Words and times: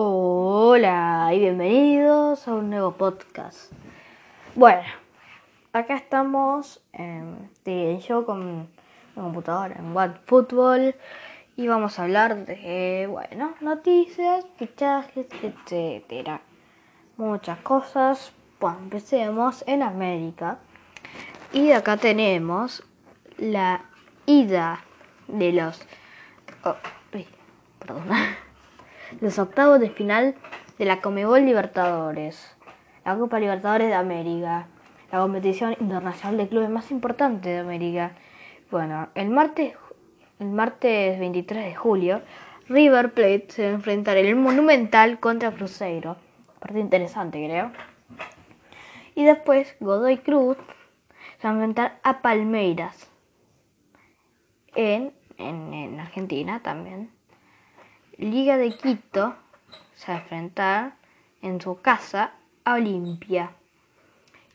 Hola 0.00 1.30
y 1.34 1.40
bienvenidos 1.40 2.46
a 2.46 2.54
un 2.54 2.70
nuevo 2.70 2.92
podcast. 2.92 3.72
Bueno, 4.54 4.84
acá 5.72 5.96
estamos 5.96 6.80
en 6.92 7.50
yo 8.06 8.24
con 8.24 8.68
la 9.16 9.22
computadora 9.22 9.74
en 9.76 9.96
OneFootball 9.96 10.94
y 11.56 11.66
vamos 11.66 11.98
a 11.98 12.04
hablar 12.04 12.46
de, 12.46 13.08
bueno, 13.10 13.56
noticias, 13.60 14.46
fichajes, 14.56 15.26
etcétera. 15.42 16.42
Muchas 17.16 17.58
cosas. 17.58 18.30
Bueno, 18.60 18.78
empecemos 18.84 19.64
en 19.66 19.82
América. 19.82 20.58
Y 21.52 21.72
acá 21.72 21.96
tenemos 21.96 22.84
la 23.36 23.80
ida 24.26 24.78
de 25.26 25.54
los... 25.54 25.82
Oh, 26.62 26.76
perdón. 27.80 28.04
Los 29.20 29.38
octavos 29.38 29.80
de 29.80 29.90
final 29.90 30.34
de 30.78 30.84
la 30.84 31.00
Comebol 31.00 31.44
Libertadores. 31.44 32.56
La 33.04 33.16
Copa 33.16 33.40
Libertadores 33.40 33.88
de 33.88 33.94
América. 33.94 34.66
La 35.10 35.20
competición 35.20 35.76
internacional 35.80 36.36
de 36.36 36.48
clubes 36.48 36.70
más 36.70 36.90
importante 36.90 37.48
de 37.48 37.58
América. 37.58 38.12
Bueno, 38.70 39.08
el 39.14 39.30
martes, 39.30 39.74
el 40.38 40.48
martes 40.48 41.18
23 41.18 41.64
de 41.64 41.74
julio, 41.74 42.20
River 42.68 43.14
Plate 43.14 43.46
se 43.48 43.62
va 43.64 43.68
a 43.70 43.74
enfrentar 43.74 44.18
en 44.18 44.26
el 44.26 44.36
Monumental 44.36 45.18
contra 45.20 45.52
Cruzeiro. 45.52 46.16
Parte 46.60 46.78
interesante, 46.78 47.42
creo. 47.44 47.72
Y 49.14 49.24
después 49.24 49.74
Godoy 49.80 50.18
Cruz 50.18 50.58
se 51.38 51.48
va 51.48 51.50
a 51.50 51.54
enfrentar 51.54 51.98
a 52.02 52.20
Palmeiras 52.20 53.10
en, 54.74 55.14
en, 55.38 55.98
Argentina 55.98 56.60
también. 56.62 57.10
Liga 58.18 58.56
de 58.56 58.72
Quito 58.72 59.36
se 59.94 60.10
va 60.10 60.18
a 60.18 60.20
enfrentar 60.20 60.92
en 61.40 61.60
su 61.60 61.80
casa 61.80 62.32
a 62.64 62.74
Olimpia. 62.74 63.52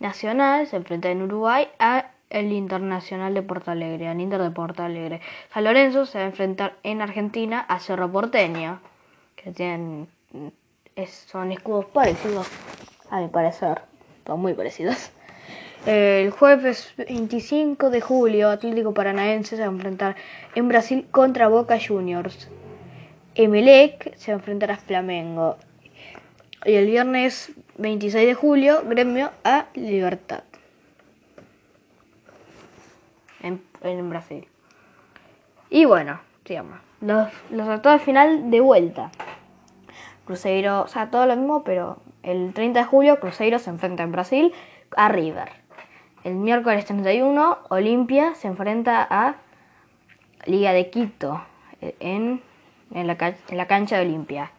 Nacional 0.01 0.67
se 0.67 0.75
enfrenta 0.75 1.09
en 1.09 1.21
Uruguay 1.21 1.69
a 1.79 2.11
el 2.29 2.51
Internacional 2.51 3.33
de 3.33 3.41
Porto 3.41 3.71
Alegre, 3.71 4.09
al 4.09 4.19
Inter 4.19 4.41
de 4.41 4.51
Porto 4.51 4.83
Alegre. 4.83 5.21
San 5.53 5.63
Lorenzo 5.63 6.05
se 6.05 6.17
va 6.17 6.25
a 6.25 6.27
enfrentar 6.27 6.75
en 6.83 7.01
Argentina 7.01 7.61
a 7.61 7.79
Cerro 7.79 8.11
Porteño, 8.11 8.81
que 9.37 9.51
tienen 9.51 10.09
son 11.25 11.53
escudos 11.53 11.85
parecidos, 11.85 12.47
a 13.09 13.21
mi 13.21 13.29
parecer, 13.29 13.81
son 14.27 14.41
muy 14.41 14.55
parecidos. 14.55 15.11
El 15.85 16.31
jueves 16.31 16.93
25 16.97 17.89
de 17.89 18.01
julio, 18.01 18.49
Atlético 18.49 18.93
Paranaense 18.93 19.55
se 19.55 19.61
va 19.61 19.69
a 19.69 19.71
enfrentar 19.71 20.17
en 20.53 20.67
Brasil 20.67 21.07
contra 21.11 21.47
Boca 21.47 21.77
Juniors. 21.79 22.49
Emelec 23.35 24.15
se 24.15 24.35
va 24.35 24.41
a 24.41 24.73
a 24.73 24.77
Flamengo. 24.77 25.57
Y 26.65 26.73
el 26.73 26.85
viernes 26.85 27.51
26 27.77 28.27
de 28.27 28.33
julio, 28.33 28.81
Gremio 28.85 29.31
a 29.43 29.65
Libertad. 29.73 30.43
En, 33.41 34.09
Brasil. 34.09 34.47
Y 35.69 35.83
bueno, 35.83 36.21
sigamos. 36.45 36.79
Los, 37.01 37.27
los 37.51 37.67
actores 37.67 38.01
final 38.01 38.49
de 38.49 38.61
vuelta. 38.61 39.11
Cruzeiro, 40.25 40.83
o 40.83 40.87
sea, 40.87 41.11
todo 41.11 41.25
lo 41.25 41.35
mismo, 41.35 41.63
pero 41.65 41.97
el 42.21 42.53
30 42.53 42.79
de 42.79 42.85
julio 42.85 43.19
Cruzeiro 43.19 43.59
se 43.59 43.69
enfrenta 43.69 44.03
en 44.03 44.13
Brasil 44.13 44.53
a 44.95 45.09
River. 45.09 45.49
El 46.23 46.35
miércoles 46.35 46.85
31, 46.85 47.57
Olimpia 47.69 48.33
se 48.35 48.47
enfrenta 48.47 49.05
a 49.09 49.35
Liga 50.45 50.71
de 50.71 50.89
Quito 50.89 51.43
en, 51.99 52.41
en, 52.93 53.07
la, 53.07 53.67
cancha 53.67 53.97
de 53.97 54.05
Olimpia. 54.05 54.51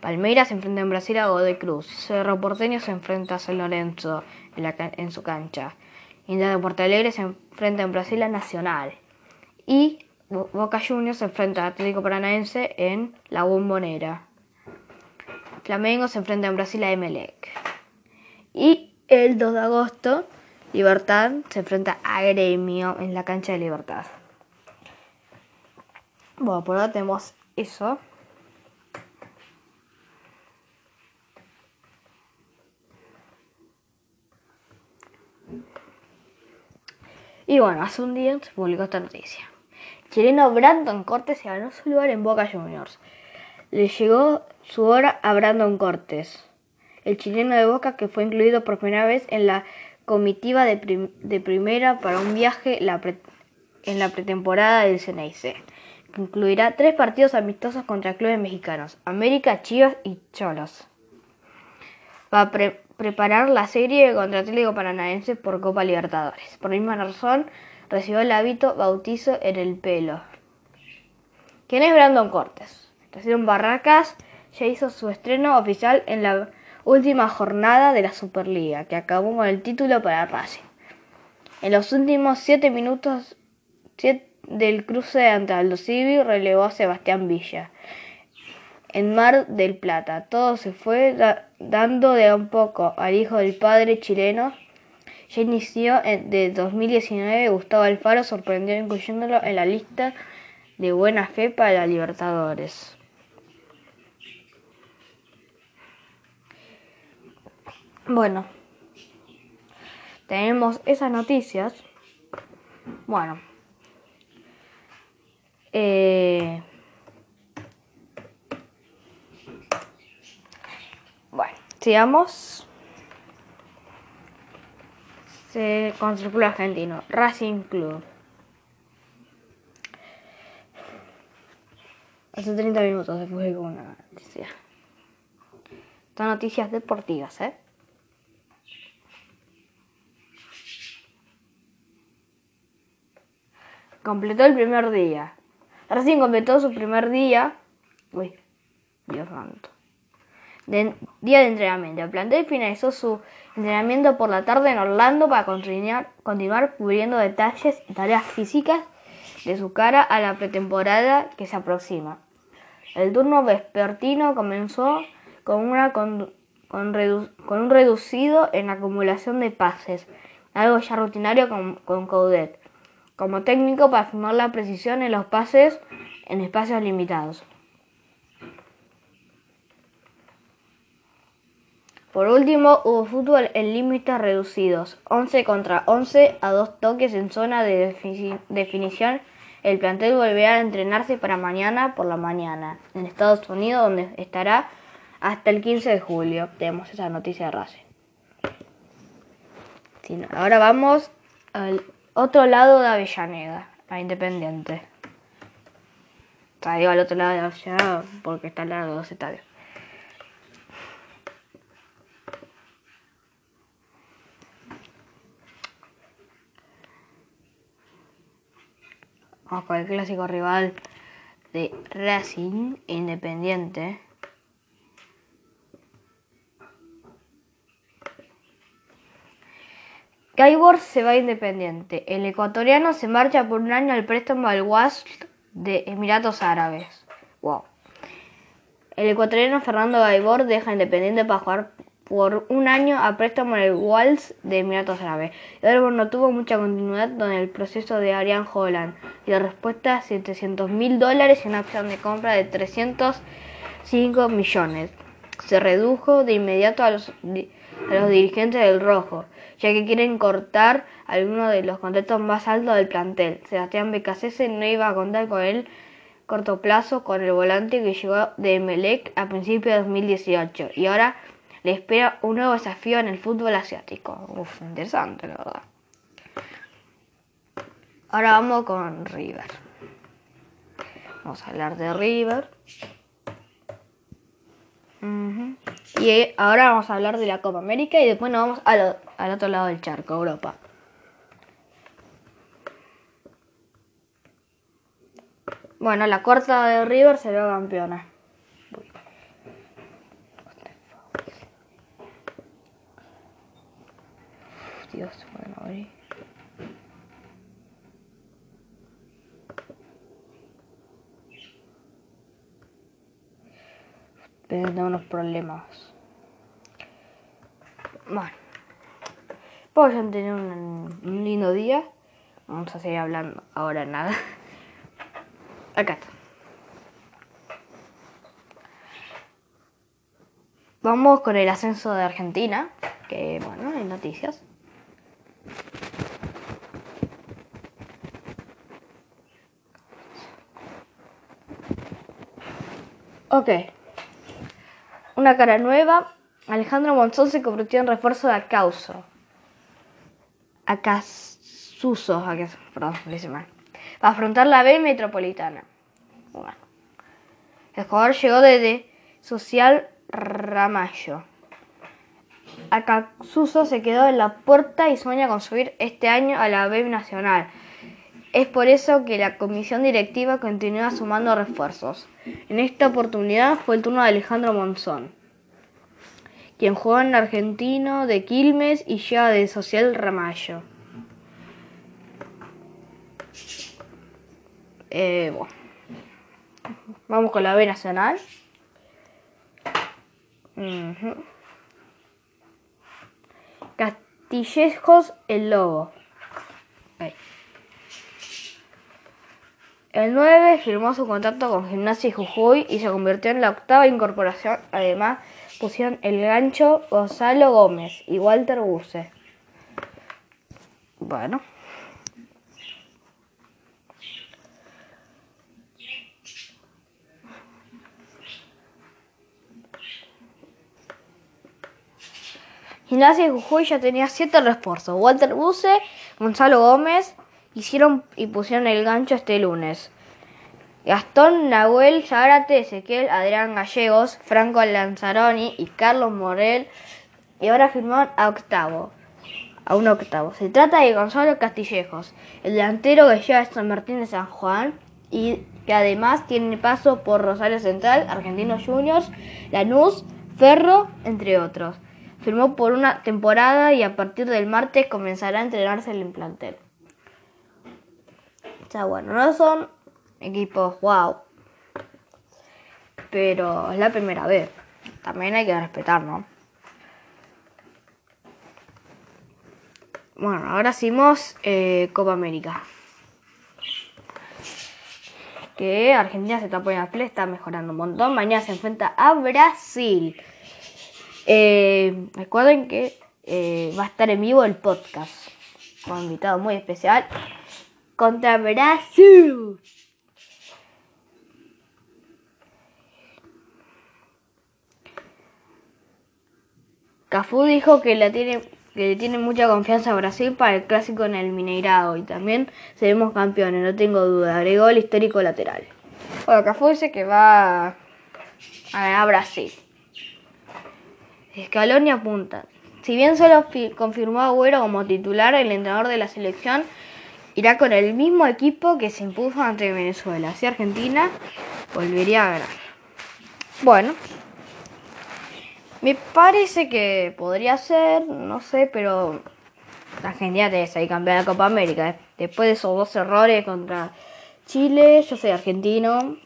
Palmeiras 0.00 0.48
se 0.48 0.54
enfrenta 0.54 0.80
en 0.80 0.90
Brasil 0.90 1.18
a 1.18 1.28
Godoy 1.28 1.56
Cruz. 1.56 1.86
Cerro 1.86 2.40
Porteño 2.40 2.80
se 2.80 2.90
enfrenta 2.90 3.36
a 3.36 3.38
San 3.38 3.58
Lorenzo 3.58 4.24
en, 4.56 5.10
su 5.10 5.22
cancha. 5.22 5.74
Inter 6.26 6.50
de 6.50 6.58
Porto 6.58 6.82
Alegre 6.82 7.12
se 7.12 7.22
enfrenta 7.22 7.82
en 7.82 7.92
Brasil 7.92 8.22
a 8.22 8.28
Nacional. 8.28 8.92
Y 9.66 10.06
Boca 10.28 10.80
Juniors 10.86 11.18
se 11.18 11.26
enfrenta 11.26 11.64
a 11.64 11.68
Atlético 11.68 12.02
Paranaense 12.02 12.74
en 12.78 13.14
la 13.28 13.44
Bombonera. 13.44 14.26
Flamengo 15.64 16.08
se 16.08 16.18
enfrenta 16.18 16.48
en 16.48 16.56
Brasil 16.56 16.82
a 16.84 16.92
Emelec. 16.92 17.48
Y 18.52 18.94
el 19.08 19.38
2 19.38 19.52
de 19.52 19.60
agosto 19.60 20.26
Libertad 20.72 21.32
se 21.48 21.60
enfrenta 21.60 21.98
a 22.02 22.22
Gremio 22.22 22.96
en 22.98 23.14
la 23.14 23.24
cancha 23.24 23.52
de 23.52 23.58
Libertad. 23.58 24.04
Bueno, 26.38 26.64
por 26.64 26.76
ahora 26.76 26.92
tenemos 26.92 27.34
eso. 27.56 27.98
Y 37.46 37.60
bueno, 37.60 37.82
hace 37.82 38.02
un 38.02 38.14
día 38.14 38.38
se 38.42 38.50
publicó 38.52 38.82
esta 38.84 39.00
noticia. 39.00 39.44
Chileno 40.10 40.52
Brandon 40.52 41.04
Cortés 41.04 41.38
se 41.38 41.48
ganó 41.48 41.70
su 41.70 41.88
lugar 41.88 42.10
en 42.10 42.22
Boca 42.22 42.48
Juniors. 42.50 42.98
Le 43.70 43.88
llegó 43.88 44.42
su 44.62 44.84
hora 44.84 45.20
a 45.22 45.32
Brandon 45.32 45.78
Cortés, 45.78 46.44
el 47.04 47.16
chileno 47.16 47.54
de 47.54 47.66
Boca 47.66 47.96
que 47.96 48.08
fue 48.08 48.24
incluido 48.24 48.64
por 48.64 48.78
primera 48.78 49.06
vez 49.06 49.26
en 49.28 49.46
la 49.46 49.64
comitiva 50.04 50.64
de, 50.64 51.40
primera 51.40 52.00
para 52.00 52.20
un 52.20 52.34
viaje 52.34 52.78
en 52.78 53.98
la 53.98 54.08
pretemporada 54.08 54.84
del 54.84 55.00
Ceneice, 55.00 55.56
que 56.16 56.22
incluirá 56.22 56.76
tres 56.76 56.94
partidos 56.94 57.34
amistosos 57.34 57.84
contra 57.84 58.14
clubes 58.14 58.38
mexicanos, 58.38 58.96
América, 59.04 59.60
Chivas 59.60 59.98
y 60.02 60.18
Cholos. 60.32 60.88
Va 62.32 62.40
a 62.40 62.50
preparar 62.50 63.50
la 63.50 63.66
serie 63.66 64.14
contra 64.14 64.40
Atlético 64.40 64.74
Paranaense 64.74 65.36
por 65.36 65.60
Copa 65.60 65.84
Libertadores. 65.84 66.56
Por 66.56 66.70
misma 66.70 66.96
razón, 66.96 67.44
recibió 67.90 68.20
el 68.20 68.32
hábito 68.32 68.74
bautizo 68.76 69.38
en 69.42 69.56
el 69.56 69.76
pelo. 69.76 70.22
¿Quién 71.66 71.82
es 71.82 71.92
Brandon 71.92 72.30
Cortés? 72.30 72.90
Recién 73.12 73.44
Barracas 73.44 74.16
ya 74.58 74.64
hizo 74.64 74.88
su 74.88 75.10
estreno 75.10 75.58
oficial 75.58 76.02
en 76.06 76.22
la 76.22 76.48
última 76.84 77.28
jornada 77.28 77.92
de 77.92 78.00
la 78.00 78.12
Superliga, 78.12 78.86
que 78.86 78.96
acabó 78.96 79.36
con 79.36 79.46
el 79.46 79.60
título 79.60 80.00
para 80.00 80.24
Racing. 80.24 80.62
En 81.60 81.72
los 81.72 81.92
últimos 81.92 82.38
siete 82.38 82.70
minutos 82.70 83.36
del 84.46 84.86
cruce 84.86 85.28
ante 85.28 85.52
Aldo 85.52 85.76
Civi 85.76 86.22
relevó 86.22 86.64
a 86.64 86.70
Sebastián 86.70 87.28
Villa. 87.28 87.70
En 88.92 89.14
Mar 89.14 89.46
del 89.48 89.76
Plata, 89.76 90.26
todo 90.26 90.56
se 90.56 90.72
fue 90.72 91.16
dando 91.58 92.12
de 92.12 92.28
a 92.28 92.34
un 92.34 92.48
poco 92.48 92.94
al 92.96 93.14
hijo 93.14 93.36
del 93.36 93.54
padre 93.54 94.00
chileno. 94.00 94.54
Ya 95.28 95.42
inició 95.42 96.02
en, 96.04 96.30
de 96.30 96.50
2019, 96.50 97.48
Gustavo 97.48 97.82
Alfaro 97.82 98.22
sorprendió 98.22 98.76
incluyéndolo 98.76 99.42
en 99.42 99.56
la 99.56 99.66
lista 99.66 100.14
de 100.78 100.92
buena 100.92 101.26
fe 101.26 101.50
para 101.50 101.86
Libertadores. 101.86 102.96
Bueno, 108.06 108.46
tenemos 110.28 110.80
esas 110.86 111.10
noticias. 111.10 111.74
Bueno. 113.08 113.55
Eh, 115.78 116.62
bueno, 121.30 121.52
sigamos. 121.80 122.66
Se, 125.50 125.92
con 125.98 126.16
el 126.16 126.42
argentino, 126.42 127.02
Racing 127.10 127.60
Club. 127.64 128.02
Hace 132.32 132.54
30 132.54 132.80
minutos 132.80 133.28
fue 133.28 133.52
con 133.54 133.66
una 133.66 133.96
noticia. 134.12 134.46
Son 136.16 136.28
noticias 136.28 136.72
deportivas, 136.72 137.38
¿eh? 137.42 137.54
completó 144.02 144.46
el 144.46 144.54
primer 144.54 144.90
día. 144.90 145.35
Racing 145.88 146.18
completó 146.18 146.58
su 146.60 146.72
primer 146.74 147.10
día. 147.10 147.54
Uy, 148.12 148.34
Dios 149.06 149.28
santo. 149.28 149.70
De, 150.66 150.94
día 151.20 151.40
de 151.40 151.46
entrenamiento. 151.46 152.02
El 152.02 152.10
plantel 152.10 152.44
finalizó 152.46 152.90
su 152.90 153.20
entrenamiento 153.56 154.16
por 154.16 154.28
la 154.28 154.44
tarde 154.44 154.70
en 154.70 154.78
Orlando 154.78 155.28
para 155.28 155.44
continuar, 155.44 156.74
cubriendo 156.76 157.16
detalles 157.18 157.80
y 157.88 157.94
tareas 157.94 158.24
físicas 158.24 158.80
de 159.44 159.56
su 159.56 159.72
cara 159.72 160.02
a 160.02 160.18
la 160.20 160.34
pretemporada 160.34 161.30
que 161.36 161.46
se 161.46 161.54
aproxima. 161.54 162.18
El 162.96 163.12
turno 163.12 163.44
vespertino 163.44 164.34
comenzó 164.34 165.02
con, 165.44 165.70
un 166.70 167.70
reducido 167.70 168.50
en 168.52 168.70
acumulación 168.70 169.38
de 169.38 169.52
pases, 169.52 170.08
algo 170.52 170.78
ya 170.78 170.96
rutinario 170.96 171.48
con, 171.48 171.76
con 171.84 172.08
Coudet 172.08 172.65
como 173.16 173.42
técnico 173.42 173.90
para 173.90 174.04
afirmar 174.04 174.34
la 174.34 174.52
precisión 174.52 175.02
en 175.02 175.12
los 175.12 175.26
pases 175.26 175.80
en 176.26 176.40
espacios 176.40 176.82
limitados. 176.82 177.44
Por 182.12 182.28
último, 182.28 182.80
hubo 182.84 183.04
fútbol 183.04 183.50
en 183.52 183.74
límites 183.74 184.18
reducidos, 184.18 184.98
11 185.04 185.44
contra 185.44 185.82
11 185.86 186.38
a 186.40 186.50
dos 186.50 186.80
toques 186.80 187.12
en 187.12 187.30
zona 187.30 187.62
de 187.62 187.94
definición. 188.48 189.20
El 189.62 189.78
plantel 189.78 190.14
volverá 190.14 190.54
a 190.54 190.60
entrenarse 190.60 191.18
para 191.18 191.36
mañana 191.36 191.94
por 191.94 192.06
la 192.06 192.16
mañana 192.16 192.78
en 192.94 193.04
Estados 193.04 193.46
Unidos, 193.50 193.82
donde 193.82 194.08
estará 194.16 194.70
hasta 195.20 195.50
el 195.50 195.60
15 195.60 195.90
de 195.90 196.00
julio. 196.00 196.48
Tenemos 196.58 196.90
esa 196.90 197.10
noticia 197.10 197.46
de 197.46 197.52
Racing. 197.52 197.82
ahora 200.30 200.58
vamos 200.58 201.10
al 201.52 201.82
otro 202.16 202.46
lado 202.46 202.80
de 202.80 202.88
Avellaneda, 202.88 203.68
a 203.90 204.00
Independiente. 204.00 204.80
O 206.64 206.68
al 206.68 206.98
otro 206.98 207.14
lado 207.14 207.32
de 207.34 207.40
Avellaneda 207.40 208.04
porque 208.22 208.46
está 208.46 208.62
al 208.62 208.70
lado 208.70 208.90
de 208.92 208.96
los 208.96 209.12
estadios. 209.12 209.42
Vamos 219.44 219.66
con 219.66 219.76
el 219.76 219.86
clásico 219.86 220.26
rival 220.26 220.74
de 221.52 221.72
Racing 221.90 222.76
Independiente. 222.86 224.05
Gaibor 230.36 230.78
se 230.80 231.02
va 231.02 231.16
independiente. 231.16 232.04
El 232.14 232.26
ecuatoriano 232.26 232.92
se 232.92 233.08
marcha 233.08 233.48
por 233.48 233.62
un 233.62 233.72
año 233.72 233.94
al 233.94 234.04
préstamo 234.04 234.48
al 234.48 234.60
Wasl 234.60 235.08
de 235.54 235.84
Emiratos 235.86 236.42
Árabes. 236.42 237.06
Wow. 237.40 237.62
El 238.96 239.08
ecuatoriano 239.08 239.62
Fernando 239.62 239.98
Gaibor 239.98 240.44
deja 240.44 240.74
Independiente 240.74 241.24
para 241.24 241.40
jugar 241.40 241.70
por 242.04 242.44
un 242.50 242.68
año 242.68 242.98
a 243.02 243.16
préstamo 243.16 243.56
en 243.56 243.62
el 243.62 243.74
Walls 243.76 244.34
de 244.42 244.58
Emiratos 244.58 245.00
Árabes. 245.00 245.32
El 245.62 245.96
no 245.96 246.10
tuvo 246.10 246.30
mucha 246.30 246.58
continuidad 246.58 247.16
con 247.16 247.32
el 247.32 247.48
proceso 247.48 247.98
de 247.98 248.12
Ariane 248.12 248.46
Holland 248.52 248.94
y 249.26 249.30
la 249.30 249.38
respuesta 249.38 250.02
700 250.02 250.68
mil 250.68 250.98
dólares 250.98 251.46
en 251.46 251.52
una 251.52 251.60
opción 251.60 251.88
de 251.88 251.96
compra 251.96 252.34
de 252.34 252.44
305 252.44 254.28
millones. 254.28 254.90
Se 255.46 255.60
redujo 255.60 256.24
de 256.24 256.34
inmediato 256.34 256.84
a 256.84 256.90
los, 256.90 257.08
a 257.08 257.94
los 257.94 258.10
dirigentes 258.10 258.60
del 258.60 258.80
Rojo, 258.80 259.24
ya 259.58 259.72
que 259.72 259.84
quieren 259.84 260.18
cortar 260.18 260.86
algunos 261.06 261.50
de 261.50 261.62
los 261.62 261.78
contratos 261.78 262.20
más 262.20 262.48
altos 262.48 262.76
del 262.76 262.88
plantel. 262.88 263.40
Sebastián 263.48 263.92
Becasese 263.92 264.48
no 264.48 264.64
iba 264.64 264.88
a 264.88 264.94
contar 264.94 265.28
con 265.28 265.42
el 265.42 265.68
corto 266.26 266.60
plazo 266.60 267.04
con 267.04 267.22
el 267.22 267.32
volante 267.32 267.82
que 267.82 267.94
llegó 267.94 268.30
de 268.36 268.60
Melec 268.60 269.12
a 269.16 269.28
principios 269.28 269.76
de 269.76 269.82
2018 269.82 270.70
y 270.74 270.86
ahora 270.86 271.16
le 271.62 271.72
espera 271.72 272.18
un 272.22 272.36
nuevo 272.36 272.52
desafío 272.52 272.98
en 272.98 273.08
el 273.08 273.18
fútbol 273.18 273.54
asiático. 273.54 274.26
Uf, 274.28 274.60
interesante, 274.62 275.26
la 275.28 275.36
verdad. 275.36 275.62
Ahora 278.08 278.32
vamos 278.32 278.64
con 278.64 279.04
River. 279.04 279.50
Vamos 281.24 281.42
a 281.42 281.50
hablar 281.50 281.76
de 281.76 281.92
River. 281.92 282.48
Y 286.00 286.34
ahora 286.36 286.70
vamos 286.70 286.90
a 286.90 286.94
hablar 286.94 287.18
de 287.18 287.26
la 287.26 287.40
Copa 287.40 287.58
América 287.58 287.98
y 287.98 288.06
después 288.06 288.30
nos 288.30 288.42
vamos 288.42 288.60
al, 288.64 288.98
al 289.16 289.30
otro 289.32 289.48
lado 289.48 289.66
del 289.66 289.80
charco, 289.80 290.14
Europa. 290.14 290.54
Bueno, 295.78 296.06
la 296.06 296.22
corta 296.22 296.66
de 296.66 296.84
River 296.84 297.16
será 297.16 297.48
campeona. 297.48 298.06
Dios, 304.92 305.26
bueno, 305.32 305.54
abrir. 305.60 305.95
Tengo 314.62 314.86
unos 314.86 315.02
problemas. 315.04 315.94
Bueno. 318.06 318.30
Pues 319.72 319.92
ya 319.94 320.00
tener 320.10 320.32
un, 320.32 321.00
un 321.04 321.24
lindo 321.24 321.52
día. 321.52 321.84
Vamos 322.46 322.74
a 322.74 322.78
seguir 322.78 322.98
hablando 322.98 323.42
ahora 323.54 323.84
nada. 323.84 324.12
Acá 325.74 325.94
está. 325.94 326.06
Vamos 330.80 331.20
con 331.20 331.36
el 331.36 331.48
ascenso 331.48 331.92
de 331.92 332.02
Argentina, 332.04 332.70
que 333.08 333.40
bueno, 333.44 333.76
hay 333.76 333.84
noticias. 333.84 334.42
Ok. 343.28 343.75
Una 345.16 345.36
cara 345.36 345.58
nueva. 345.58 346.12
Alejandro 346.46 346.94
Monzón 346.94 347.30
se 347.30 347.42
convirtió 347.42 347.80
en 347.80 347.86
refuerzo 347.86 348.28
de 348.28 348.34
Acauso. 348.34 349.02
Acasuso. 350.66 352.24
Perdón, 352.74 352.94
lo 353.06 353.14
hice 353.14 353.28
mal. 353.28 353.46
Para 353.98 354.12
afrontar 354.12 354.46
la 354.46 354.62
B 354.62 354.78
metropolitana. 354.78 355.64
Bueno. 356.32 356.54
El 357.74 357.84
jugador 357.84 358.14
llegó 358.14 358.40
desde 358.40 358.90
Social 359.22 359.88
Ramallo. 360.08 361.24
Acasuso 362.70 363.64
se 363.64 363.82
quedó 363.82 364.06
en 364.08 364.18
la 364.18 364.36
puerta 364.36 364.88
y 364.90 364.96
sueña 364.96 365.28
con 365.28 365.40
subir 365.40 365.74
este 365.78 366.08
año 366.08 366.38
a 366.38 366.48
la 366.48 366.68
B 366.68 366.84
Nacional. 366.84 367.48
Es 368.36 368.46
por 368.46 368.68
eso 368.68 369.06
que 369.06 369.16
la 369.16 369.38
comisión 369.38 369.82
directiva 369.82 370.40
continúa 370.40 370.90
sumando 370.90 371.34
refuerzos. 371.34 372.06
En 372.50 372.58
esta 372.58 372.88
oportunidad 372.88 373.56
fue 373.56 373.76
el 373.76 373.80
turno 373.80 374.02
de 374.02 374.10
Alejandro 374.10 374.52
Monzón, 374.52 375.10
quien 376.58 376.74
juega 376.74 377.00
en 377.00 377.14
Argentino 377.14 378.06
de 378.06 378.26
Quilmes 378.26 378.84
y 378.86 378.98
llega 378.98 379.30
de 379.30 379.48
Social 379.48 379.94
Ramallo. 379.94 380.60
Eh, 384.90 385.32
Vamos 387.08 387.30
con 387.30 387.42
la 387.42 387.54
B 387.54 387.64
Nacional. 387.64 388.18
Castillejos 393.76 395.14
el 395.26 395.48
Lobo. 395.48 395.90
El 399.96 400.12
9 400.12 400.58
firmó 400.58 400.92
su 400.92 401.06
contrato 401.06 401.48
con 401.48 401.70
Gimnasia 401.70 402.08
y 402.08 402.12
Jujuy 402.12 402.66
y 402.68 402.80
se 402.80 402.90
convirtió 402.90 403.30
en 403.30 403.40
la 403.40 403.48
octava 403.48 403.86
incorporación. 403.86 404.60
Además, 404.70 405.20
pusieron 405.58 405.98
el 406.02 406.20
gancho 406.20 406.82
Gonzalo 406.90 407.50
Gómez 407.50 408.02
y 408.06 408.18
Walter 408.18 408.60
Buse. 408.60 409.10
Bueno. 410.98 411.40
Gimnasia 422.84 423.28
y 423.28 423.30
Jujuy 423.30 423.64
ya 423.64 423.80
tenía 423.80 424.08
siete 424.08 424.42
refuerzos. 424.42 425.00
Walter 425.00 425.32
Buse, 425.32 425.78
Gonzalo 426.18 426.60
Gómez, 426.60 427.16
hicieron 427.56 428.04
y 428.16 428.26
pusieron 428.26 428.66
el 428.66 428.84
gancho 428.84 429.14
este 429.14 429.38
lunes. 429.38 429.90
Gastón, 430.84 431.50
Nahuel, 431.50 432.04
Zárate, 432.04 432.60
Ezequiel, 432.60 433.08
Adrián 433.08 433.56
Gallegos, 433.56 434.18
Franco 434.22 434.64
Lanzaroni 434.64 435.54
y 435.58 435.66
Carlos 435.66 436.12
Morel. 436.12 436.68
Y 437.40 437.48
ahora 437.48 437.70
firmaron 437.70 438.12
a 438.16 438.28
octavo. 438.28 438.92
A 439.64 439.74
un 439.74 439.88
octavo. 439.88 440.32
Se 440.34 440.48
trata 440.48 440.82
de 440.82 440.94
Gonzalo 440.94 441.38
Castillejos, 441.38 442.14
el 442.44 442.52
delantero 442.52 443.08
que 443.08 443.20
lleva 443.20 443.40
a 443.40 443.44
San 443.46 443.66
Martín 443.66 443.98
de 443.98 444.06
San 444.06 444.26
Juan 444.26 444.74
y 445.10 445.42
que 445.66 445.72
además 445.72 446.26
tiene 446.28 446.56
paso 446.58 447.02
por 447.02 447.22
Rosario 447.22 447.58
Central, 447.58 448.06
Argentinos 448.08 448.64
Juniors, 448.64 449.10
Lanús, 449.50 450.04
Ferro, 450.36 450.88
entre 451.04 451.38
otros. 451.38 451.76
Firmó 452.20 452.54
por 452.54 452.72
una 452.72 453.02
temporada 453.02 453.72
y 453.72 453.82
a 453.82 453.96
partir 453.96 454.28
del 454.28 454.46
martes 454.46 454.86
comenzará 454.86 455.40
a 455.40 455.42
entrenarse 455.42 455.90
en 455.90 455.96
el 455.96 456.08
plantel. 456.08 456.56
Bueno, 458.84 459.12
no 459.12 459.32
son 459.32 459.68
equipos 460.20 460.80
wow. 460.80 461.16
Pero 463.10 463.72
es 463.72 463.78
la 463.78 463.90
primera 463.90 464.26
vez. 464.26 464.50
También 465.02 465.34
hay 465.34 465.46
que 465.46 465.58
respetar, 465.58 466.02
¿no? 466.02 466.24
Bueno, 470.16 470.50
ahora 470.50 470.70
hicimos 470.70 471.36
eh, 471.42 471.90
Copa 471.92 472.12
América. 472.12 472.62
Que 475.56 475.94
Argentina 475.94 476.38
se 476.38 476.46
está 476.46 476.62
poniendo 476.62 476.90
a 476.92 477.02
está 477.04 477.26
mejorando 477.26 477.72
un 477.72 477.78
montón. 477.78 478.14
Mañana 478.14 478.42
se 478.42 478.52
enfrenta 478.52 478.94
a 478.96 479.14
Brasil. 479.14 480.20
Eh, 481.26 482.08
recuerden 482.14 482.68
que 482.68 482.98
eh, 483.24 483.74
va 483.78 483.84
a 483.84 483.86
estar 483.86 484.08
en 484.10 484.20
vivo 484.20 484.44
el 484.44 484.56
podcast 484.56 485.28
con 485.84 485.98
un 485.98 486.04
invitado 486.04 486.38
muy 486.38 486.54
especial 486.54 487.06
contra 487.96 488.36
Brasil. 488.38 489.58
Cafú 497.08 497.44
dijo 497.44 497.80
que, 497.80 497.94
la 497.94 498.12
tiene, 498.12 498.42
que 498.74 498.88
le 498.88 498.96
tiene 498.96 499.18
mucha 499.18 499.48
confianza 499.48 499.92
a 499.92 499.96
Brasil 499.96 500.32
para 500.32 500.56
el 500.56 500.64
clásico 500.64 501.04
en 501.04 501.14
el 501.14 501.32
Mineirado 501.32 501.96
y 501.96 502.02
también 502.02 502.50
seremos 502.74 503.12
campeones, 503.12 503.62
no 503.62 503.74
tengo 503.74 504.04
duda. 504.04 504.36
Agregó 504.36 504.68
el 504.68 504.78
histórico 504.78 505.22
lateral. 505.22 505.64
Bueno, 506.26 506.44
Cafú 506.44 506.68
dice 506.68 506.90
que 506.90 507.04
va 507.04 507.68
a 507.68 507.74
ganar 508.72 509.08
Brasil. 509.08 509.52
Escalón 511.34 511.86
y 511.86 511.90
apunta. 511.90 512.46
Si 512.82 512.96
bien 512.96 513.16
solo 513.16 513.46
confirmó 513.76 514.20
a 514.20 514.26
Agüero 514.26 514.60
como 514.60 514.84
titular, 514.84 515.34
el 515.34 515.50
entrenador 515.50 515.88
de 515.88 515.96
la 515.96 516.08
selección 516.08 516.64
irá 517.36 517.58
con 517.58 517.72
el 517.72 517.94
mismo 517.94 518.26
equipo 518.26 518.78
que 518.78 518.90
se 518.90 519.04
impuso 519.04 519.42
ante 519.42 519.72
Venezuela. 519.72 520.32
Si 520.34 520.46
Argentina 520.46 521.10
volvería 521.74 522.24
a 522.24 522.30
ganar. 522.32 522.48
Bueno, 523.62 523.94
me 525.82 525.94
parece 525.94 526.68
que 526.68 527.14
podría 527.16 527.58
ser, 527.58 528.06
no 528.06 528.40
sé, 528.40 528.68
pero 528.72 529.20
Argentina 530.02 530.48
tiene 530.48 530.64
que 530.64 530.72
salir 530.72 530.88
campeón 530.88 531.16
de 531.16 531.22
la 531.22 531.26
Copa 531.26 531.46
América. 531.46 531.96
Después 532.16 532.48
de 532.48 532.52
esos 532.54 532.76
dos 532.76 532.96
errores 532.96 533.44
contra 533.44 533.92
Chile, 534.46 535.02
yo 535.02 535.16
soy 535.16 535.30
argentino. 535.30 536.16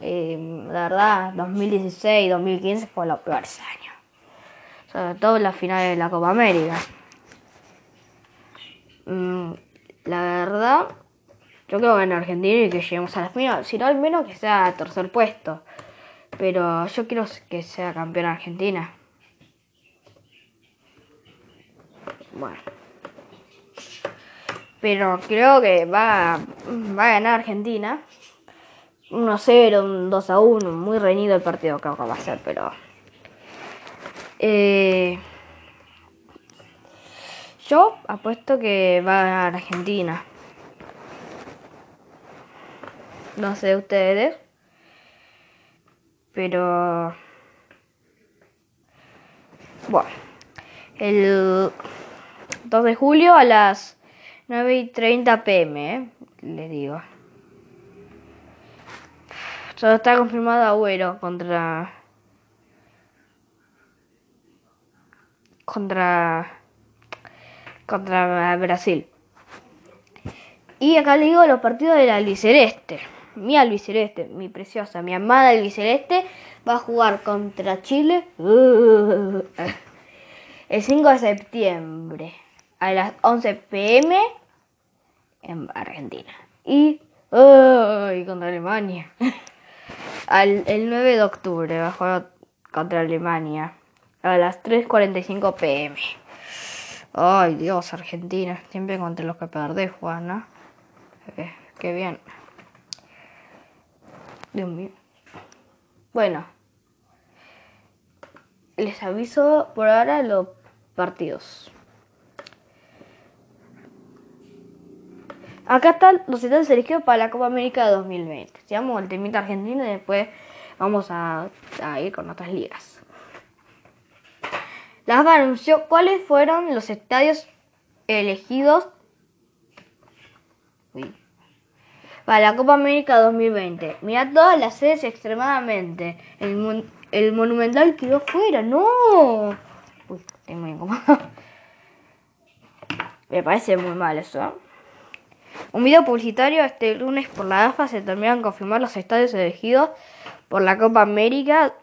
Eh, 0.00 0.38
la 0.68 0.84
verdad, 0.84 1.32
2016 1.34 2.26
y 2.26 2.28
2015 2.28 2.86
fue 2.86 3.06
los 3.06 3.18
peores 3.20 3.60
años. 3.60 3.94
Sobre 4.92 5.14
todo 5.16 5.36
en 5.36 5.42
las 5.42 5.56
finales 5.56 5.90
de 5.90 5.96
la 5.96 6.10
Copa 6.10 6.30
América. 6.30 6.78
Mm, 9.06 9.52
la 10.10 10.22
verdad, 10.22 10.88
yo 11.68 11.78
creo 11.78 11.96
que 11.96 12.02
en 12.02 12.12
Argentina 12.12 12.66
y 12.66 12.70
que 12.70 12.80
lleguemos 12.80 13.16
a 13.16 13.22
la 13.22 13.30
final. 13.30 13.64
Si 13.64 13.78
no, 13.78 13.86
al 13.86 13.96
menos 13.96 14.26
que 14.26 14.34
sea 14.34 14.74
tercer 14.76 15.10
puesto. 15.10 15.62
Pero 16.36 16.86
yo 16.86 17.06
quiero 17.06 17.24
que 17.48 17.62
sea 17.62 17.94
campeón 17.94 18.26
Argentina. 18.26 18.92
Bueno. 22.32 22.58
Pero 24.80 25.20
creo 25.28 25.60
que 25.60 25.84
va, 25.84 26.40
va 26.98 27.04
a 27.06 27.12
ganar 27.12 27.40
Argentina. 27.40 28.02
1-0, 29.10 29.84
un 29.84 30.10
2-1. 30.10 30.72
Muy 30.72 30.98
reñido 30.98 31.36
el 31.36 31.42
partido 31.42 31.78
creo 31.78 31.96
que 31.96 32.02
va 32.02 32.14
a 32.14 32.18
ser, 32.18 32.40
pero... 32.44 32.72
Eh, 34.38 35.18
yo 37.70 37.96
apuesto 38.08 38.58
que 38.58 39.00
va 39.06 39.20
a 39.20 39.24
ganar 39.24 39.54
Argentina. 39.54 40.24
No 43.36 43.54
sé 43.54 43.76
ustedes. 43.76 44.36
Pero... 46.32 47.14
Bueno. 49.88 50.10
El 50.98 51.70
2 52.64 52.84
de 52.84 52.94
julio 52.96 53.34
a 53.34 53.44
las 53.44 53.96
9 54.48 54.76
y 54.76 54.88
30 54.88 55.44
pm, 55.44 55.94
¿eh? 55.94 56.08
le 56.42 56.68
digo. 56.68 57.00
Solo 59.76 59.94
está 59.94 60.18
confirmado 60.18 60.64
Agüero 60.64 61.20
contra... 61.20 61.92
Contra... 65.64 66.59
Contra 67.90 68.56
Brasil. 68.56 69.06
Y 70.78 70.96
acá 70.96 71.16
le 71.16 71.26
digo 71.26 71.44
los 71.46 71.60
partidos 71.60 71.96
del 71.96 72.08
albiceleste 72.08 73.00
mi 73.34 73.56
albiceleste, 73.56 74.26
mi 74.26 74.48
preciosa, 74.48 75.02
mi 75.02 75.14
amada 75.14 75.50
albiceleste, 75.50 76.24
va 76.68 76.74
a 76.74 76.78
jugar 76.78 77.22
contra 77.22 77.82
Chile 77.82 78.24
el 80.68 80.82
5 80.82 81.08
de 81.08 81.18
septiembre 81.18 82.34
a 82.78 82.92
las 82.92 83.12
11 83.22 83.54
pm 83.54 84.18
en 85.42 85.68
Argentina. 85.74 86.32
Y 86.64 87.00
contra 87.30 88.48
Alemania. 88.48 89.10
el 90.30 90.90
9 90.90 91.16
de 91.16 91.22
octubre 91.22 91.78
va 91.78 91.88
a 91.88 91.92
jugar 91.92 92.30
contra 92.70 93.00
Alemania 93.00 93.74
a 94.22 94.36
las 94.36 94.62
3.45 94.62 95.54
pm. 95.54 95.96
Ay 97.12 97.56
Dios, 97.56 97.92
Argentina, 97.92 98.62
siempre 98.70 98.98
contra 98.98 99.24
los 99.24 99.36
que 99.36 99.46
perdés, 99.46 99.90
Juan, 99.98 100.26
¿no? 100.28 100.46
Eh, 101.36 101.52
qué 101.78 101.92
bien. 101.92 102.18
Dios 104.52 104.68
mío. 104.68 104.90
Bueno, 106.12 106.44
les 108.76 109.02
aviso 109.02 109.68
por 109.74 109.88
ahora 109.88 110.22
los 110.22 110.48
partidos. 110.94 111.72
Acá 115.66 115.90
están 115.90 116.22
los 116.26 116.42
estados 116.42 116.68
elegidos 116.68 117.04
para 117.04 117.18
la 117.18 117.30
Copa 117.30 117.46
América 117.46 117.86
de 117.86 117.92
2020. 117.92 118.60
Sigamos 118.66 119.00
el 119.00 119.08
temita 119.08 119.38
argentino 119.38 119.84
y 119.84 119.88
después 119.88 120.28
vamos 120.80 121.06
a, 121.10 121.48
ir 122.02 122.12
con 122.12 122.28
otras 122.28 122.52
ligas. 122.52 123.00
Las 125.10 125.26
anunció 125.26 125.88
cuáles 125.88 126.22
fueron 126.22 126.72
los 126.72 126.88
estadios 126.88 127.48
elegidos 128.06 128.86
para 132.24 132.52
la 132.52 132.56
Copa 132.56 132.74
América 132.74 133.18
2020. 133.18 133.96
Mirad 134.02 134.32
todas 134.32 134.56
las 134.56 134.76
sedes 134.76 135.02
extremadamente. 135.02 136.16
El, 136.38 136.88
el 137.10 137.32
Monumental 137.32 137.96
quedó 137.96 138.20
fuera, 138.20 138.62
no. 138.62 138.86
Estoy 140.14 140.54
muy 140.54 140.70
incómodo. 140.70 141.00
Me 143.30 143.42
parece 143.42 143.76
muy 143.76 143.96
mal 143.96 144.16
eso. 144.16 144.40
¿eh? 144.40 144.50
Un 145.72 145.82
video 145.82 146.04
publicitario 146.04 146.62
este 146.62 146.94
lunes 146.94 147.26
por 147.26 147.46
la 147.46 147.66
AFA 147.66 147.88
se 147.88 148.00
terminaron 148.00 148.42
confirmar 148.42 148.80
los 148.80 148.96
estadios 148.96 149.34
elegidos 149.34 149.90
por 150.48 150.62
la 150.62 150.78
Copa 150.78 151.02
América 151.02 151.74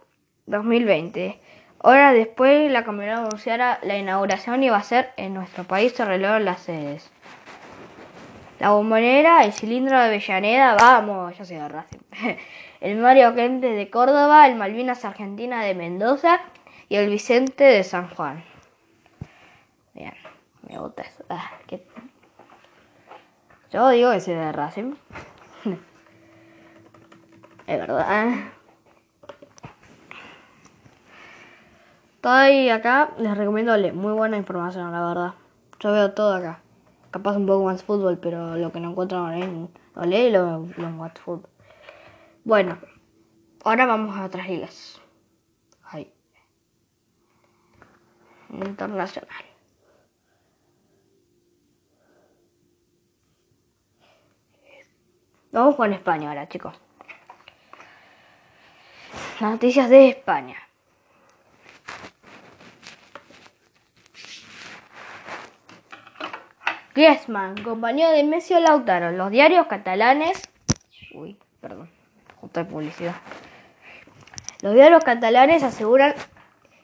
2020. 0.45 1.41
Horas 1.79 2.13
después, 2.13 2.71
la 2.71 2.83
comunidad 2.83 3.19
anunciara 3.19 3.79
la 3.83 3.97
inauguración 3.97 4.63
iba 4.63 4.77
a 4.77 4.83
ser 4.83 5.11
en 5.15 5.33
nuestro 5.33 5.63
país 5.63 5.93
se 5.93 6.05
relevaron 6.05 6.45
las 6.45 6.61
sedes. 6.61 7.11
La 8.59 8.71
bombonera, 8.71 9.43
el 9.43 9.53
cilindro 9.53 9.99
de 9.99 10.05
Avellaneda, 10.05 10.75
vamos, 10.75 11.37
ya 11.37 11.45
se 11.45 11.55
de 11.55 11.67
Racing. 11.67 11.99
El 12.79 12.97
Mario 12.97 13.33
Kempes 13.33 13.75
de 13.75 13.89
Córdoba, 13.89 14.45
el 14.47 14.55
Malvinas 14.55 15.03
Argentina 15.03 15.63
de 15.63 15.73
Mendoza 15.73 16.41
y 16.89 16.95
el 16.97 17.09
Vicente 17.09 17.63
de 17.63 17.83
San 17.83 18.07
Juan. 18.09 18.43
Bien, 19.95 20.13
me 20.69 20.77
gusta 20.77 21.01
eso. 21.01 21.23
Ah, 21.27 21.53
Yo 23.71 23.89
digo 23.89 24.11
que 24.11 24.19
soy 24.19 24.35
de 24.35 24.51
Racing. 24.51 24.93
es 27.65 27.79
verdad. 27.79 28.51
Ahí 32.23 32.69
acá 32.69 33.11
les 33.17 33.37
recomiendo 33.37 33.73
muy 33.93 34.13
buena 34.13 34.37
información, 34.37 34.91
la 34.91 35.07
verdad. 35.07 35.33
Yo 35.79 35.91
veo 35.91 36.13
todo 36.13 36.35
acá 36.35 36.61
capaz 37.11 37.35
un 37.37 37.45
poco 37.45 37.65
más 37.65 37.83
fútbol, 37.83 38.19
pero 38.19 38.55
lo 38.57 38.71
que 38.71 38.79
no 38.79 38.91
encuentro 38.91 39.31
en 39.31 39.69
Olé 39.95 40.29
lo, 40.29 40.67
lo 40.77 40.87
en 40.87 41.11
fútbol. 41.11 41.49
Bueno, 42.43 42.77
ahora 43.63 43.85
vamos 43.85 44.15
a 44.15 44.25
otras 44.25 44.47
ligas. 44.47 45.01
Ahí. 45.83 46.13
Internacional. 48.49 49.45
Vamos 55.51 55.75
con 55.75 55.93
España 55.93 56.29
ahora, 56.29 56.47
chicos. 56.47 56.75
Noticias 59.39 59.89
de 59.89 60.09
España. 60.09 60.66
Griezmann, 66.97 67.55
compañero 67.63 68.09
de 68.09 68.23
Messi 68.23 68.55
Lautaro. 68.55 69.11
Los 69.11 69.29
diarios 69.29 69.67
catalanes. 69.67 70.41
Uy, 71.13 71.37
perdón. 71.61 71.91
Publicidad. 72.71 73.13
Los 74.63 74.73
diarios 74.73 75.03
catalanes 75.03 75.61
aseguran 75.61 76.15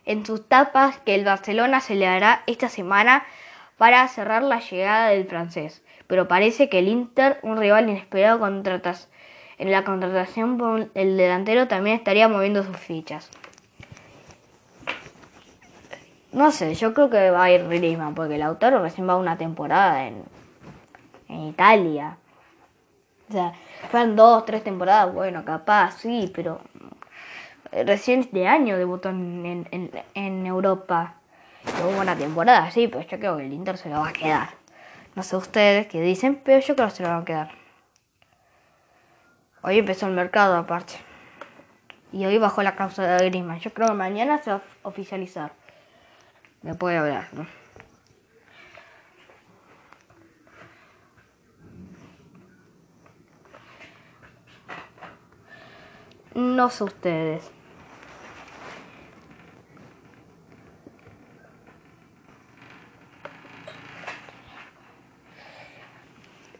en 0.06 0.24
sus 0.24 0.48
tapas 0.48 1.00
que 1.00 1.16
el 1.16 1.26
Barcelona 1.26 1.80
se 1.80 1.96
le 1.96 2.06
hará 2.06 2.44
esta 2.46 2.70
semana 2.70 3.26
para 3.80 4.08
cerrar 4.08 4.44
la 4.44 4.60
llegada 4.60 5.08
del 5.08 5.26
francés. 5.26 5.82
Pero 6.06 6.28
parece 6.28 6.70
que 6.70 6.78
el 6.78 6.90
Inter, 6.90 7.40
un 7.42 7.58
rival 7.58 7.90
inesperado 7.90 8.38
contratas 8.38 9.10
en 9.58 9.72
la 9.72 9.84
contratación 9.84 10.60
por 10.60 10.92
el 10.94 11.18
delantero, 11.18 11.68
también 11.68 11.96
estaría 11.96 12.28
moviendo 12.28 12.62
sus 12.62 12.78
fichas. 12.78 13.32
No 16.34 16.52
sé, 16.52 16.74
yo 16.74 16.96
creo 16.96 17.12
que 17.12 17.30
va 17.30 17.44
a 17.44 17.52
ir 17.52 17.68
Griezmann, 17.68 18.16
porque 18.16 18.40
Lautaro 18.40 18.82
recién 18.82 19.08
va 19.08 19.16
una 19.16 19.38
temporada 19.38 20.08
en, 20.08 20.24
en 21.30 21.42
Italia. 21.42 22.18
O 23.30 23.32
sea, 23.32 23.54
fueron 23.92 24.16
dos, 24.16 24.44
tres 24.46 24.64
temporadas, 24.64 25.14
bueno, 25.14 25.46
capaz, 25.46 25.92
sí, 26.00 26.32
pero 26.34 26.60
recién 27.72 28.22
este 28.22 28.48
año 28.48 28.78
debutó 28.78 29.10
en, 29.10 29.68
en, 29.72 29.92
en 30.16 30.46
Europa. 30.46 31.16
Tuvo 31.64 32.02
una 32.02 32.16
temporada, 32.16 32.72
sí, 32.72 32.88
pero 32.88 33.08
yo 33.08 33.20
creo 33.20 33.38
que 33.38 33.46
el 33.46 33.54
Inter 33.54 33.78
se 33.78 33.90
lo 33.90 34.00
va 34.00 34.10
a 34.10 34.14
quedar. 34.14 34.50
No 35.16 35.22
sé 35.22 35.38
ustedes 35.38 35.88
qué 35.88 36.02
dicen, 36.02 36.42
pero 36.44 36.60
yo 36.60 36.76
creo 36.76 36.88
que 36.88 36.96
se 36.96 37.04
lo 37.04 37.10
van 37.10 37.22
a 37.22 37.26
quedar. 37.26 37.52
Hoy 39.62 39.78
empezó 39.78 40.08
el 40.08 40.14
mercado 40.14 40.58
aparte. 40.58 40.96
Y 42.12 42.26
hoy 42.26 42.38
bajó 42.40 42.64
la 42.64 42.76
causa 42.76 43.08
de 43.08 43.30
Griezmann. 43.30 43.60
Yo 43.60 43.72
creo 43.74 43.88
que 43.90 43.94
mañana 43.94 44.40
se 44.40 44.52
va 44.52 44.58
a 44.58 44.88
oficializar. 44.88 45.52
Me 46.64 46.74
puede 46.76 46.98
hablar, 46.98 47.28
¿no? 47.34 47.46
No 56.36 56.70
sé 56.70 56.86
ustedes. 56.86 57.52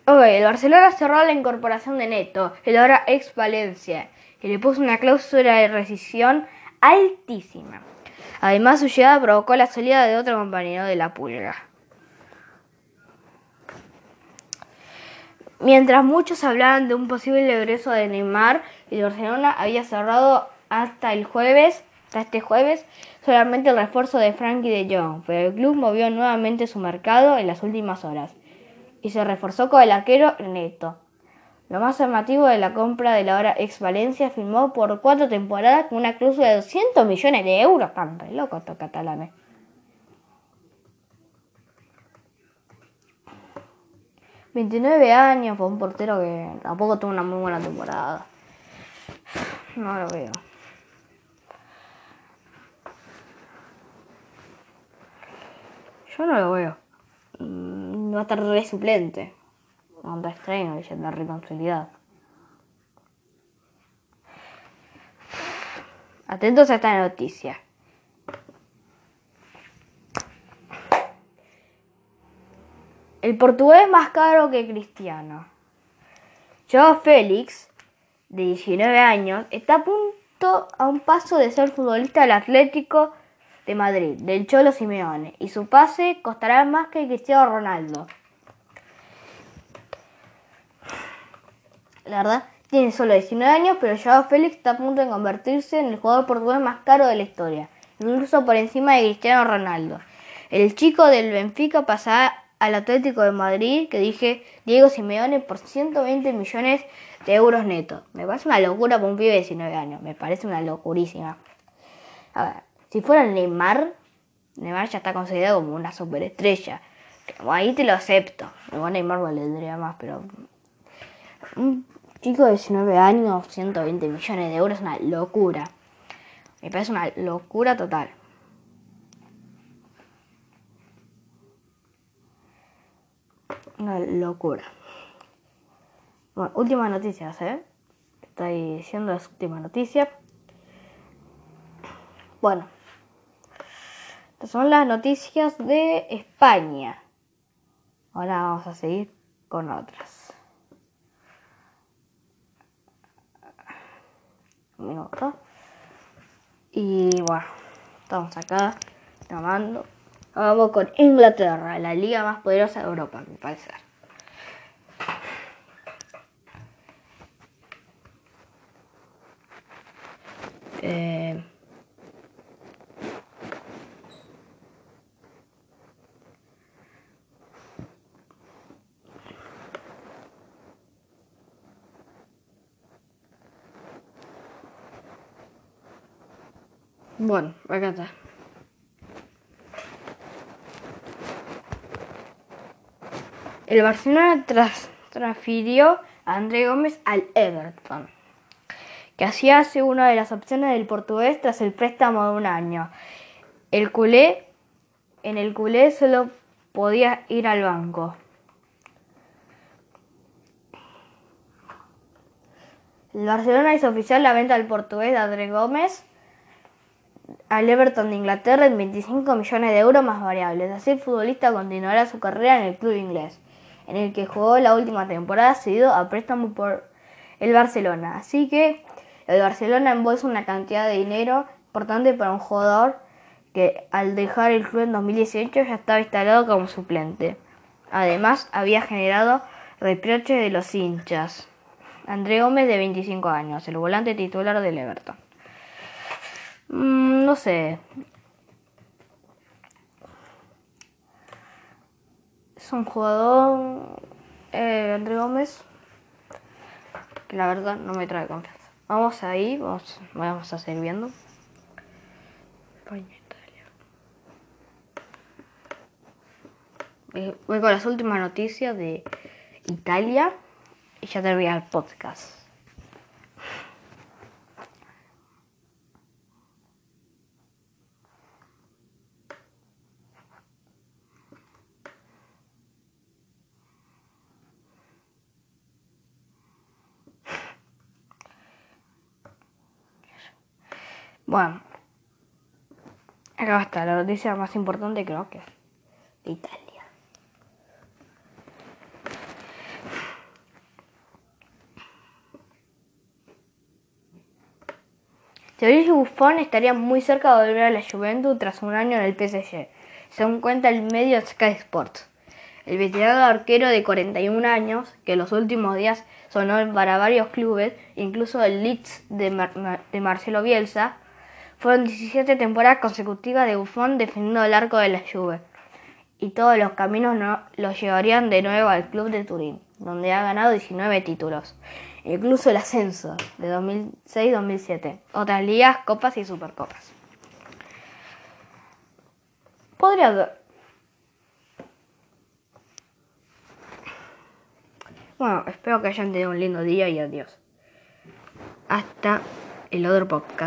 Ok, 0.06 0.22
el 0.22 0.44
Barcelona 0.44 0.92
cerró 0.92 1.24
la 1.24 1.32
incorporación 1.32 1.98
de 1.98 2.08
Neto, 2.08 2.54
el 2.66 2.78
ahora 2.78 3.04
ex 3.08 3.34
Valencia, 3.36 4.10
y 4.42 4.50
le 4.50 4.60
puso 4.60 4.82
una 4.82 4.98
cláusula 4.98 5.56
de 5.56 5.70
rescisión 5.70 6.46
altísima. 6.82 7.82
Además, 8.46 8.82
su 8.82 8.88
llegada 8.88 9.22
provocó 9.22 9.56
la 9.56 9.68
salida 9.68 10.06
de 10.06 10.18
otro 10.18 10.38
compañero 10.38 10.84
de 10.84 10.98
la 10.98 11.14
pulga. 11.14 11.56
Mientras 15.62 16.04
muchos 16.04 16.44
hablaban 16.44 16.90
de 16.90 16.94
un 16.94 17.08
posible 17.08 17.48
regreso 17.48 17.92
de 17.92 18.10
Neymar, 18.10 18.62
el 18.92 19.02
Barcelona 19.02 19.50
había 19.50 19.86
cerrado 19.86 20.50
hasta 20.68 21.14
el 21.14 21.24
jueves, 21.24 21.86
hasta 22.08 22.20
este 22.20 22.42
jueves, 22.42 22.86
solamente 23.26 23.70
el 23.70 23.78
refuerzo 23.78 24.18
de 24.18 24.34
Frankie 24.34 24.72
de 24.72 24.94
Jong, 24.94 25.24
pero 25.26 25.48
el 25.48 25.54
club 25.54 25.76
movió 25.76 26.10
nuevamente 26.10 26.68
su 26.68 26.80
mercado 26.80 27.38
en 27.38 27.48
las 27.48 27.64
últimas 27.64 28.04
horas 28.04 28.36
y 29.02 29.12
se 29.12 29.24
reforzó 29.24 29.70
con 29.70 29.82
el 29.82 29.92
arquero 29.94 30.36
Neto. 30.40 30.98
Lo 31.70 31.80
más 31.80 31.98
llamativo 31.98 32.46
de 32.46 32.58
la 32.58 32.74
compra 32.74 33.14
de 33.14 33.24
la 33.24 33.38
hora 33.38 33.56
ex 33.58 33.80
Valencia 33.80 34.30
firmó 34.30 34.74
por 34.74 35.02
cuatro 35.02 35.28
temporadas 35.28 35.88
con 35.88 35.98
una 35.98 36.18
cláusula 36.18 36.50
de 36.50 36.56
200 36.58 37.06
millones 37.06 37.46
de 37.46 37.62
euros. 37.62 37.92
Campe, 37.92 38.32
loco 38.32 38.58
estos 38.58 38.78
catalanes. 38.78 39.32
...29 44.54 45.12
años, 45.12 45.58
fue 45.58 45.66
un 45.66 45.80
portero 45.80 46.20
que 46.20 46.48
tampoco 46.62 47.00
tuvo 47.00 47.10
una 47.10 47.24
muy 47.24 47.42
buena 47.42 47.60
temporada. 47.60 48.26
No 49.76 49.96
lo 49.98 50.08
veo. 50.08 50.32
Yo 56.16 56.26
no 56.28 56.40
lo 56.40 56.52
veo. 56.52 56.78
Mm, 57.40 58.14
va 58.14 58.20
a 58.20 58.22
estar 58.22 58.40
re 58.40 58.64
suplente. 58.64 59.34
Onda 60.04 60.30
extraño, 60.30 60.76
diciendo 60.76 61.10
responsabilidad. 61.10 61.88
Atentos 66.28 66.70
a 66.70 66.76
esta 66.76 67.00
noticia. 67.00 67.60
El 73.22 73.38
portugués 73.38 73.90
más 73.90 74.10
caro 74.10 74.50
que 74.50 74.68
Cristiano. 74.68 75.46
Joao 76.70 77.00
Félix, 77.00 77.70
de 78.28 78.44
19 78.44 79.00
años, 79.00 79.46
está 79.52 79.76
a 79.76 79.84
punto 79.86 80.68
a 80.78 80.88
un 80.90 81.00
paso 81.00 81.38
de 81.38 81.50
ser 81.50 81.72
futbolista 81.72 82.22
del 82.22 82.32
Atlético 82.32 83.14
de 83.66 83.76
Madrid, 83.76 84.18
del 84.20 84.48
Cholo 84.48 84.74
Simeone, 84.74 85.36
y 85.40 85.48
su 85.48 85.68
pase 85.68 86.20
costará 86.22 86.66
más 86.66 86.90
que 86.90 87.08
Cristiano 87.08 87.46
Ronaldo. 87.46 88.08
La 92.06 92.18
verdad, 92.18 92.44
tiene 92.70 92.92
solo 92.92 93.14
19 93.14 93.52
años, 93.52 93.78
pero 93.80 93.98
Joao 93.98 94.26
Félix 94.26 94.58
está 94.58 94.72
a 94.72 94.78
punto 94.78 95.02
de 95.02 95.08
convertirse 95.08 95.80
en 95.80 95.88
el 95.88 96.00
jugador 96.00 96.26
portugués 96.26 96.60
más 96.60 96.80
caro 96.84 97.08
de 97.08 97.16
la 97.16 97.24
historia, 97.24 97.70
incluso 98.00 98.44
por 98.46 98.56
encima 98.56 98.96
de 98.96 99.04
Cristiano 99.04 99.44
Ronaldo. 99.46 100.00
El 100.50 100.76
chico 100.76 101.06
del 101.06 101.32
Benfica 101.32 101.86
pasará 101.86 102.34
al 102.60 102.76
Atlético 102.76 103.22
de 103.22 103.32
Madrid, 103.32 103.90
que 103.90 104.00
dije 104.00 104.44
Diego 104.66 104.90
Simeone, 104.90 105.40
por 105.40 105.60
120 105.60 106.34
millones 106.34 106.82
de 107.26 107.34
euros 107.36 107.64
netos. 107.64 108.04
Me 108.14 108.26
parece 108.26 108.48
una 108.48 108.60
locura 108.60 108.98
para 108.98 109.10
un 109.10 109.18
pibe 109.18 109.32
de 109.32 109.38
19 109.38 109.76
años, 109.76 110.02
me 110.02 110.16
parece 110.16 110.48
una 110.48 110.62
locurísima. 110.62 111.38
A 112.34 112.44
ver, 112.44 112.54
si 112.90 113.02
fuera 113.02 113.24
Neymar, 113.24 113.94
Neymar 114.56 114.90
ya 114.90 114.98
está 114.98 115.14
considerado 115.14 115.62
como 115.62 115.76
una 115.76 115.92
superestrella. 115.92 116.82
Ahí 117.48 117.74
te 117.74 117.84
lo 117.84 117.94
acepto. 117.94 118.52
Igual 118.72 118.94
Neymar 118.94 119.22
valdría 119.22 119.78
más, 119.78 119.96
pero. 120.00 120.24
Un 121.56 121.86
chico 122.24 122.46
de 122.46 122.52
19 122.52 122.98
años, 122.98 123.46
120 123.50 124.08
millones 124.08 124.50
de 124.50 124.56
euros 124.56 124.78
es 124.78 124.82
una 124.82 124.98
locura. 124.98 125.66
Me 126.62 126.72
parece 126.72 126.92
una 126.92 127.12
locura 127.18 127.76
total. 127.76 128.10
Una 133.78 134.00
locura. 134.00 134.64
Bueno, 136.34 136.52
última 136.56 136.88
noticia, 136.88 137.36
¿eh? 137.42 137.62
Estoy 138.22 138.78
diciendo 138.78 139.12
las 139.12 139.28
últimas 139.28 139.62
noticias. 139.62 140.08
Bueno, 142.42 142.66
estas 144.32 144.50
son 144.50 144.70
las 144.70 144.88
noticias 144.88 145.58
de 145.58 146.08
España. 146.10 147.04
Ahora 148.14 148.44
vamos 148.44 148.66
a 148.68 148.76
seguir 148.76 149.14
con 149.50 149.70
otras. 149.70 150.23
Y 156.72 157.22
bueno, 157.22 157.44
estamos 158.04 158.36
acá 158.38 158.76
tomando. 159.28 159.86
Vamos 160.36 160.72
con 160.72 160.90
Inglaterra, 160.98 161.78
la 161.80 161.94
liga 161.94 162.24
más 162.24 162.42
poderosa 162.42 162.82
de 162.82 162.88
Europa, 162.88 163.24
me 163.28 163.38
parece. 163.38 163.70
Eh, 170.82 171.44
Bueno, 187.26 187.54
acá 187.70 187.88
está. 187.88 188.08
El 193.66 193.82
Barcelona 193.82 194.46
transfirió 195.10 196.00
a 196.26 196.36
André 196.36 196.68
Gómez 196.68 197.00
al 197.06 197.24
Everton, 197.34 198.10
que 199.16 199.24
hacía 199.24 199.60
hace 199.60 199.84
una 199.84 200.10
de 200.10 200.18
las 200.18 200.34
opciones 200.34 200.74
del 200.74 200.86
portugués 200.86 201.40
tras 201.40 201.62
el 201.62 201.72
préstamo 201.72 202.26
de 202.26 202.36
un 202.36 202.46
año. 202.46 202.92
El 203.72 203.94
culé, 203.94 204.50
en 205.24 205.38
el 205.38 205.54
culé 205.54 205.92
solo 205.92 206.30
podía 206.74 207.24
ir 207.30 207.48
al 207.48 207.64
banco. 207.64 208.18
El 213.14 213.26
Barcelona 213.26 213.74
hizo 213.76 213.88
oficial 213.88 214.24
la 214.24 214.34
venta 214.34 214.58
del 214.58 214.68
portugués 214.68 215.12
de 215.12 215.18
André 215.20 215.50
Gómez 215.50 216.06
al 217.58 217.70
Everton 217.70 218.10
de 218.10 218.16
Inglaterra 218.16 218.66
en 218.66 218.78
25 218.78 219.36
millones 219.36 219.72
de 219.72 219.78
euros 219.78 220.04
más 220.04 220.24
variables. 220.24 220.72
Así 220.72 220.90
el 220.90 221.00
futbolista 221.00 221.54
continuará 221.54 222.08
su 222.08 222.20
carrera 222.20 222.60
en 222.60 222.66
el 222.66 222.78
club 222.78 222.94
inglés, 222.94 223.40
en 223.88 223.96
el 223.96 224.12
que 224.12 224.26
jugó 224.26 224.58
la 224.58 224.74
última 224.74 225.08
temporada 225.08 225.54
cedido 225.54 225.94
a 225.94 226.10
préstamo 226.10 226.56
por 226.56 226.90
el 227.40 227.54
Barcelona. 227.54 228.18
Así 228.18 228.50
que 228.50 228.84
el 229.28 229.40
Barcelona 229.40 229.92
embolsa 229.92 230.26
una 230.26 230.46
cantidad 230.46 230.88
de 230.88 230.98
dinero 230.98 231.46
importante 231.68 232.16
para 232.16 232.32
un 232.32 232.40
jugador 232.40 232.98
que 233.54 233.88
al 233.92 234.16
dejar 234.16 234.52
el 234.52 234.68
club 234.68 234.82
en 234.82 234.92
2018 234.92 235.52
ya 235.54 235.76
estaba 235.76 236.00
instalado 236.00 236.48
como 236.48 236.68
suplente. 236.68 237.38
Además, 237.92 238.50
había 238.52 238.82
generado 238.82 239.44
reproches 239.80 240.42
de 240.42 240.50
los 240.50 240.74
hinchas. 240.74 241.48
André 242.08 242.42
Gómez, 242.42 242.68
de 242.68 242.78
25 242.78 243.30
años, 243.30 243.68
el 243.68 243.78
volante 243.78 244.16
titular 244.16 244.60
del 244.60 244.80
Everton. 244.80 245.23
Mm, 246.74 247.26
no 247.26 247.36
sé. 247.36 247.78
Es 252.56 252.74
un 252.74 252.84
jugador, 252.84 254.02
eh, 254.52 254.94
André 254.96 255.16
Gómez, 255.18 255.64
que 257.28 257.38
la 257.38 257.46
verdad 257.48 257.76
no 257.76 257.94
me 257.94 258.08
trae 258.08 258.26
confianza. 258.26 258.72
Vamos 258.88 259.24
ahí, 259.24 259.58
vamos, 259.60 260.02
vamos 260.16 260.52
a 260.52 260.58
seguir 260.58 260.82
viendo. 260.82 261.12
España, 262.80 263.06
Italia. 267.14 267.36
Voy 267.46 267.62
con 267.62 267.72
las 267.72 267.86
últimas 267.86 268.20
noticias 268.20 268.76
de 268.76 269.04
Italia 269.68 270.34
y 271.02 271.06
ya 271.06 271.22
termina 271.22 271.56
el 271.56 271.64
podcast. 271.64 272.43
Bueno, 291.26 291.62
acá 293.38 293.62
está 293.62 293.86
la 293.86 293.96
noticia 293.96 294.36
más 294.36 294.56
importante 294.56 295.06
creo 295.06 295.30
que 295.30 295.42
de 296.26 296.32
Italia. 296.32 296.64
Gianluigi 305.60 305.92
Buffon 305.92 306.40
estaría 306.40 306.74
muy 306.74 307.00
cerca 307.00 307.38
de 307.38 307.48
volver 307.48 307.64
a 307.64 307.70
la 307.70 307.82
Juventus 307.82 308.38
tras 308.38 308.62
un 308.64 308.74
año 308.74 308.98
en 308.98 309.04
el 309.04 309.16
PSG, 309.16 309.70
según 310.10 310.42
cuenta 310.42 310.68
el 310.68 310.82
medio 310.82 311.22
Sky 311.22 311.52
Sports. 311.52 312.10
El 312.66 312.78
veterano 312.78 313.24
arquero 313.24 313.70
de 313.70 313.82
41 313.82 314.46
años, 314.46 314.94
que 315.06 315.14
en 315.14 315.20
los 315.20 315.32
últimos 315.32 315.78
días 315.78 316.04
sonó 316.28 316.74
para 316.74 316.98
varios 316.98 317.28
clubes, 317.28 317.74
incluso 317.96 318.44
el 318.44 318.62
Leeds 318.62 319.06
de, 319.08 319.32
Mar 319.32 319.54
de 319.92 320.02
Marcelo 320.02 320.44
Bielsa, 320.44 320.98
fueron 321.64 321.86
17 321.86 322.36
temporadas 322.36 322.80
consecutivas 322.80 323.48
de 323.48 323.56
Buffon 323.56 323.98
defendiendo 323.98 324.44
el 324.44 324.54
arco 324.54 324.76
de 324.76 324.90
la 324.90 325.02
Juve. 325.10 325.40
Y 326.20 326.32
todos 326.32 326.58
los 326.58 326.74
caminos 326.74 327.16
no, 327.16 327.40
los 327.56 327.80
llevarían 327.80 328.30
de 328.30 328.42
nuevo 328.42 328.68
al 328.68 328.90
club 328.90 329.10
de 329.10 329.24
Turín, 329.24 329.62
donde 329.78 330.12
ha 330.12 330.24
ganado 330.24 330.52
19 330.52 331.00
títulos, 331.00 331.56
incluso 332.04 332.50
el 332.50 332.58
ascenso 332.58 333.16
de 333.38 333.50
2006-2007, 333.50 335.00
otras 335.14 335.42
ligas, 335.46 335.78
copas 335.86 336.18
y 336.18 336.26
supercopas. 336.26 336.92
Podría 339.78 340.34
Bueno, 345.18 345.46
espero 345.48 345.82
que 345.82 345.88
hayan 345.88 346.12
tenido 346.12 346.32
un 346.32 346.42
lindo 346.42 346.62
día 346.62 346.90
y 346.90 347.00
adiós. 347.00 347.40
Hasta 348.68 349.22
el 349.72 349.86
otro 349.86 350.10
podcast. 350.10 350.42